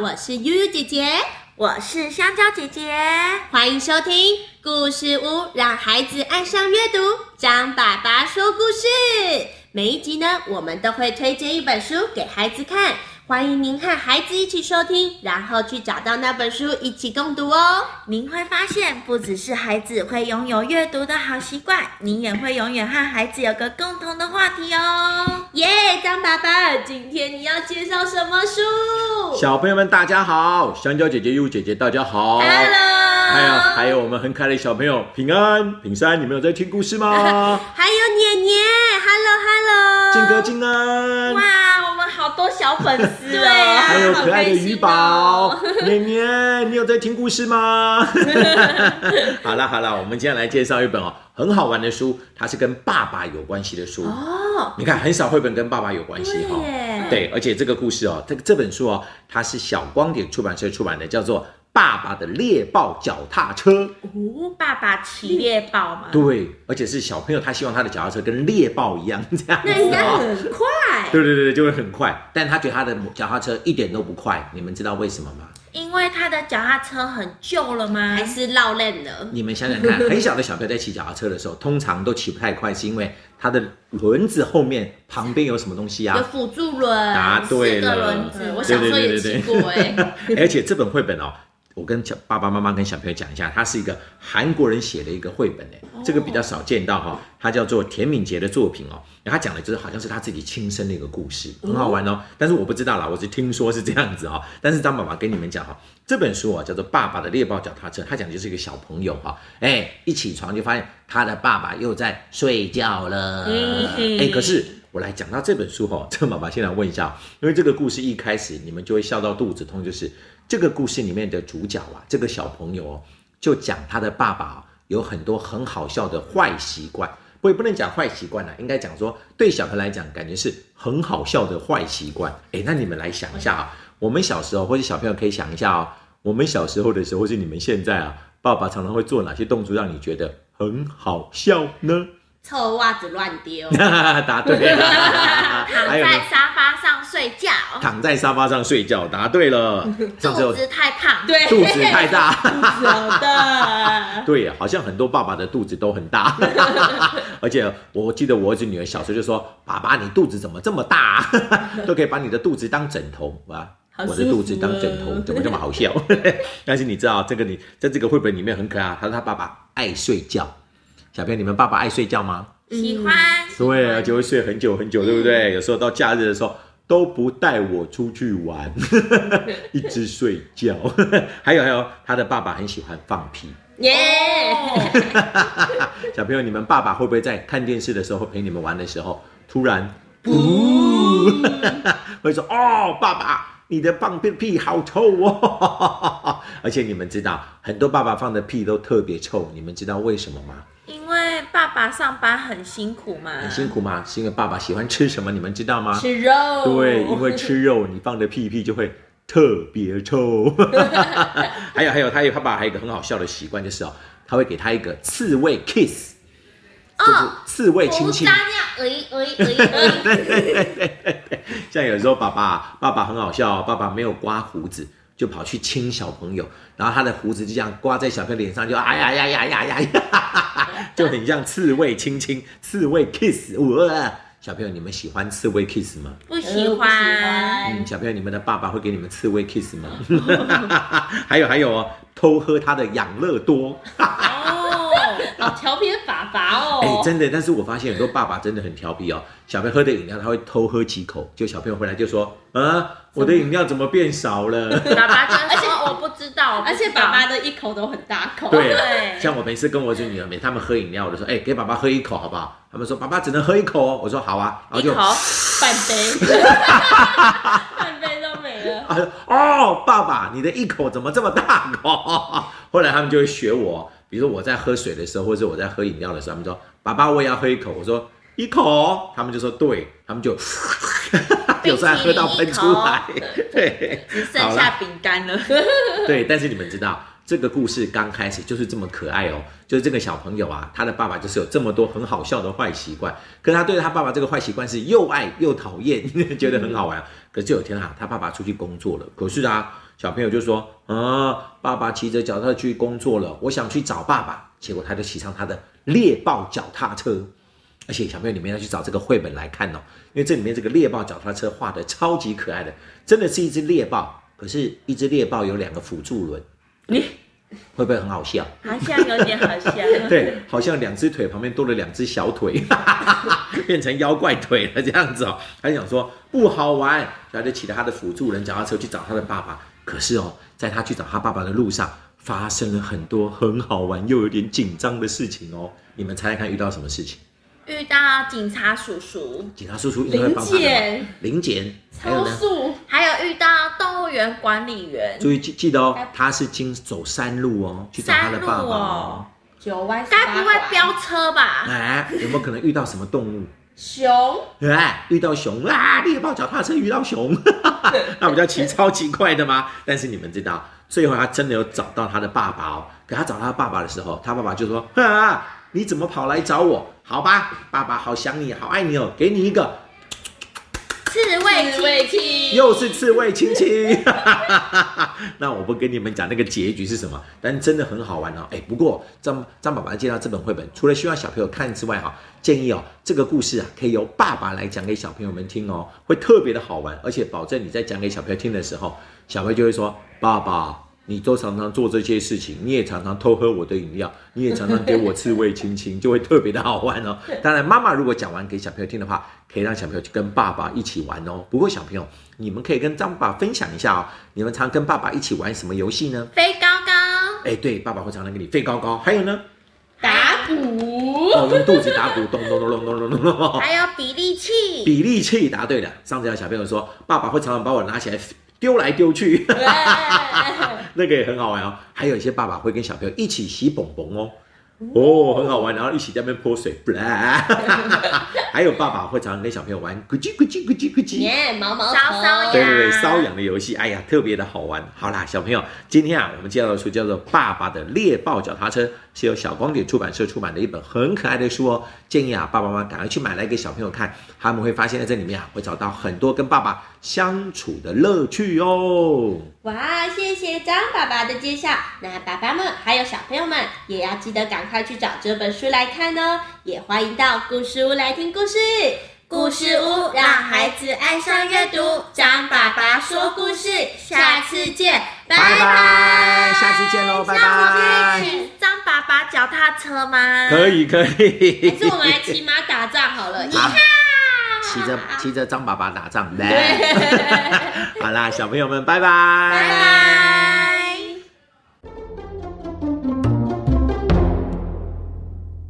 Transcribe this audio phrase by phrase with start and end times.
[0.00, 1.12] 我是悠悠姐姐，
[1.56, 2.94] 我是香蕉姐姐，
[3.50, 6.98] 欢迎收听故事屋，让孩子爱上阅读。
[7.36, 12.94] 张爸爸说故事，每一集呢，我们都会推荐一本书给孩子看。
[13.28, 17.84] 欢迎您和孩子一起收听，然后去找到那本书一起共读哦。
[18.06, 25.42] 您会发现，不只是孩子会拥有阅读的好习惯，您也会永远和孩子有个共同的话题哦。
[25.52, 25.68] 耶，
[26.02, 28.62] 张爸爸，今天你要介绍什么书？
[29.38, 30.72] 小朋友们，大家好！
[30.72, 32.48] 香蕉姐姐、优姐姐，大家好，Hello。
[33.30, 37.12] 还有还有，我们很可爱的小朋友平安、平山，你们有在听故事吗？
[37.76, 38.64] 还有年年
[39.04, 40.12] ，Hello，Hello。
[40.14, 41.34] 静哥、静安。
[42.38, 43.32] 多小粉丝。
[43.32, 48.06] 对啊，还有可爱的鱼宝，年年，你有在听故事吗？
[49.42, 54.72] 好了好了，我们今天来介绍一本哦很好玩的书，它是跟爸爸有关系的书哦。
[54.78, 56.54] 你看，很少绘本跟爸爸有关系哈。
[57.10, 61.44] 对，而且这个故事哦，这个这本书哦，它是小光点出版社出版的，叫做。
[61.78, 66.08] 爸爸的猎豹脚踏车，哦，爸爸骑猎豹嘛？
[66.10, 70.66] 对，而且是小朋友，他希望他的脚踏车跟猎豹一样这样，那应该很快。
[71.12, 72.30] 对对对对，就会很快。
[72.34, 75.46] 但他觉得他的脚踏车一点都不快，你们知道为什么吗？
[75.70, 78.16] 因为他的脚踏车很旧了吗？
[78.16, 79.28] 还是老练的？
[79.30, 86.16] 你们想想看， 很小的小朋友在骑脚踏车的时候，通常都骑不太快，是因为他的轮子后面旁边有什么东西啊？
[86.18, 87.14] 有辅助轮。
[87.14, 89.94] 答对了，轮子，我小时候也骑过哎。
[90.36, 91.32] 而且这本绘本哦。
[91.78, 102.20] 我跟小爸爸妈妈跟小朋友讲一下，它是一个韩国人写的一个绘本诶，这个比较少见到哈，它叫做田敏杰的作品哦，他讲的就是好像是他自己亲身的一个故事，很好玩哦。
[102.36, 104.42] 但是我不知道啦，我是听说是这样子哈。
[104.60, 113.44] 但是张爸爸跟你们讲哈，这本书啊叫做《爸爸的猎豹脚踏车》，他讲的就是一个小朋友哈，哎，一起床就发现他的爸爸又在睡觉了，
[113.96, 120.10] 哎，可是我来讲到这本书哈， 这个爸爸先来问一下，因为这个故事一开始你们就会笑到肚子痛，就是。
[120.48, 123.02] 这个故事里面的主角啊，这个小朋友哦，
[123.38, 127.06] 就讲他的爸爸有很多很好笑的坏习惯，
[127.42, 132.34] 不也不能讲坏习惯了，应该讲说对小孩来讲，感觉是很好笑的坏习惯。
[132.52, 135.88] 哎，那你们来想一下啊，我们小时候或者小朋友可以想一下哦，
[136.22, 142.06] 我们小时候的时候，或是你们现在啊，爸爸常常会做哪些动作让你觉得很好笑呢？
[142.48, 145.66] 臭袜子乱丢， 答对了。
[145.70, 149.82] 躺在沙发上睡觉，躺在沙发上睡觉，答对了。
[150.18, 154.24] 肚子太胖，对，肚子太大，好的。
[154.24, 156.38] 对，好像很多爸爸的肚子都很大，
[157.40, 161.30] 而且我记得我儿子女儿小时候就说：“爸爸，你肚子怎么这么大？
[161.86, 163.68] 都可以把你的肚子当枕头啊！
[164.06, 165.92] 我的肚子当枕头，怎么这么好笑？”
[166.64, 170.48] 但是你知道，这个你在这个绘本里面很可爱，他说他爸爸爱睡觉。
[171.18, 172.46] 小朋友，你们爸爸爱睡觉吗？
[172.70, 173.12] 喜欢。
[173.58, 175.52] 对，而且会睡很久很久，对不对？
[175.52, 176.56] 有时候到假日的时候
[176.86, 178.72] 都不带我出去玩，
[179.74, 180.76] 一直睡觉。
[181.42, 183.52] 还有还有，他的爸爸很喜欢放屁。
[183.78, 183.92] 耶！
[186.14, 189.92] 小朋友，你们爸爸会不会在看电视的时候陪你们玩的时候，突然
[190.22, 190.30] 不
[192.22, 196.38] 会说哦，爸爸，你的放屁屁好臭哦！
[196.62, 200.54] 而且你们知道，很多爸爸放的屁都特别臭，你们知道为什么吗？
[200.88, 204.02] 因为爸爸上班很辛苦嘛，很辛苦嘛？
[204.06, 205.30] 是因为爸爸喜欢吃什么？
[205.30, 205.92] 你们知道吗？
[206.00, 206.32] 吃肉。
[206.64, 208.90] 对，因为吃肉，你放的屁屁就会
[209.26, 210.48] 特别臭。
[211.76, 213.92] 还有还有，他有他爸还有一个很好笑的习惯，就是哦，
[214.26, 216.14] 他会给他一个刺猬 kiss，
[216.98, 217.12] 就是
[217.44, 218.26] 刺猬亲亲。
[221.70, 224.88] 像有时候爸爸爸爸很好笑，爸爸没有刮胡子。
[225.18, 229.88] 就跑去亲小朋友，然后他的胡子就这样刮在小朋友脸上，就哎呀呀呀呀呀呀，
[230.94, 233.56] 就很像刺猬亲亲，刺猬 kiss。
[233.58, 236.12] 哇，小朋友你们喜欢刺猬 kiss 吗？
[236.26, 236.88] 不喜欢。
[237.72, 239.88] 嗯，小朋友你们的爸爸会给你们刺猬 kiss 吗？
[241.26, 243.80] 还有还有哦，偷喝他的养乐多。
[245.48, 246.80] 好调皮的爸爸哦！
[246.82, 249.22] 哎，真的，但是我发现很多爸爸真的很调皮哦。
[249.46, 258.50] 小朋友喝的饮料，他会偷喝几口，就小朋友回来就说：“啊，我的饮料怎么变少了？”爸爸，而且我不知道，而且爸爸的一口都很大口。
[258.50, 266.12] 对，像我每次跟我女儿每他们喝饮料，我就说：“哎，给爸爸喝一口好不好？”他们说：“爸爸只能喝一口哦。”我说：“好啊。”然后就半杯，
[267.78, 268.84] 半杯都没了。
[269.26, 272.44] 哦，爸爸，你的一口怎么这么大口？
[272.70, 273.90] 后来他们就会学我。
[274.08, 280.30] 比如说我在喝水的时候，或者我在喝饮料的时候，他们说：“爸爸，我也要喝一口。”我说：“一口。”他们就说：“对。”他们就
[281.64, 283.02] 有时候喝到喷出来，
[283.52, 285.38] 对，只剩下饼干了。
[286.06, 296.02] 对，但是你们知道，这个故事刚开始就是这么可爱哦，就是这个小朋友啊，他的爸爸就是有这么多很好笑的坏习惯，可是他对他爸爸这个坏习惯是又爱又讨厌，
[296.38, 297.04] 觉得很好玩。
[297.30, 299.82] 可是有一天啊，他爸爸出去工作了，可是啊。
[299.98, 307.26] 小朋友就说：“啊，爸爸骑着脚踏车去工作了，我想去找爸爸。”结果他就骑上他的猎豹脚踏车，
[307.88, 309.78] 而且小朋友你们要去找这个绘本来看哦，
[310.12, 312.72] 因为这里面这个猎豹脚踏车画的超级可爱的，
[313.04, 316.42] 真的是一只猎豹，可是一只猎豹有两个辅助轮，
[316.86, 317.00] 你
[317.74, 318.46] 会不会很好笑？
[318.64, 319.72] 好像有点好笑。
[320.08, 322.62] 对，好像两只腿旁边多了两只小腿，
[323.66, 325.38] 变成妖怪腿了这样子哦。
[325.62, 326.98] 他就想说不好玩，
[327.30, 329.60] 然后就骑着他的辅助人脚踏车去找他的爸爸。
[329.88, 335.72] 可是哦，在他去找他爸爸的路上，发生了很多很好玩又有点紧张的事情哦。
[335.94, 337.18] 你们猜猜看遇到什么事情？
[337.64, 337.96] 遇到
[338.28, 342.30] 警察叔叔，警察叔叔一定会零帮他的嘛检、零检，还有呢？
[342.30, 343.46] 超速，还有遇到
[343.78, 349.26] 动物园管理员，注意记记得哦，他是经走山路哦，去找他的爸爸哦哦。
[349.58, 351.64] 九弯十该不会飙车吧？
[351.66, 353.46] 哎，有没有可能遇到什么动物？
[353.78, 354.10] 熊？
[354.60, 356.02] 哎，遇到熊啦！
[356.04, 357.32] 猎豹脚踏车遇到熊，
[358.18, 359.68] 那不叫骑超级快的吗？
[359.86, 362.86] 但是你们知道，最后他真的有找到他的爸爸哦。
[363.06, 366.92] 可他找他爸爸的时候，他爸爸就说：“啊，你怎么跑来找我？
[367.04, 369.78] 好吧，爸爸好想你，好爱你哦，给你一个，
[371.08, 374.02] 刺猬刺猬亲亲又是刺猬亲亲。
[375.38, 378.46] ”那我不跟你们讲那个结局是什么，但真的很好玩哦。
[378.50, 388.96] 哎，不过张张爸爸介绍这本绘本，除了希望小朋友看之外，哈，建议哦，这个故事啊，可以由爸爸来讲给小朋友们听哦，会特别的好玩，而且保证你在讲给小朋友听的时候，
[389.26, 397.16] 小朋友就会说：“爸爸，你都常常做这些事情，你也常常偷喝我的饮料，你也常常给我刺猬亲亲，就会特别的好玩哦。
[397.42, 401.42] ”当然，妈妈如果讲完给小朋友听的话，可以让小朋友去跟爸爸一起玩哦。
[401.48, 402.06] 不过，小朋友，
[402.36, 406.28] 你们可以跟张爸分享一下哦，你们常跟爸爸一起玩什么游戏呢？
[406.34, 406.92] 飞高高，
[407.46, 409.40] 哎，对，爸爸会常常给你飞高高，还有呢，
[410.02, 411.30] 打鼓？
[411.30, 413.52] 哦，用肚子打鼓，咚咚咚咚咚咚咚咚。
[413.60, 414.52] 还有比例器，
[414.84, 415.90] 比例器答对了。
[416.04, 418.18] 上次有小朋友说，爸爸会常常把我拿起来
[418.60, 419.46] 丢来丢去，
[420.98, 421.74] 那个也很好玩哦。
[421.94, 424.30] 还有一些爸爸会跟小朋友一起洗蹦蹦哦。
[424.94, 427.44] 哦，很好玩，然后一起在那边泼水，不啦。
[428.52, 434.88] 还有爸爸会常常跟小朋友玩咕叽咕叽咕叽咕叽，耶，毛毛搔搔痒对对对，呀瘙痒的游戏，哎呀，特别的好玩。
[434.94, 438.84] 好啦，小朋友，今天啊，我们介绍的书叫做《爸爸的猎豹脚踏车》，
[439.18, 441.82] 是由小光点出版社出版的一本很可爱的书哦。
[442.08, 449.38] 建议啊，爸爸妈妈赶快去买来给小朋友看，他们会发现在这里面啊，会找到很多跟爸爸相处的乐趣哦。
[449.62, 451.70] 哇，谢谢张爸爸的介绍。
[452.00, 456.40] 那爸爸们还有小朋友们也要记得赶快去找这本书来看哦。
[456.62, 458.56] 也欢迎到故事屋来听故事。
[459.26, 462.04] 故事屋让孩子爱上阅读。
[462.14, 463.68] 张爸爸说故事，
[463.98, 468.20] 下次见，拜拜拜，下次见喽，拜拜。
[468.20, 470.48] 骑张爸爸脚踏车吗？
[470.48, 470.68] 可。
[470.68, 473.46] 以可以，还是我们来骑马打仗好了。
[473.52, 473.70] 好
[474.62, 476.78] 骑着骑着张爸爸打仗，来
[478.02, 479.08] 好啦，小朋友们，拜拜，
[479.50, 480.27] 拜拜。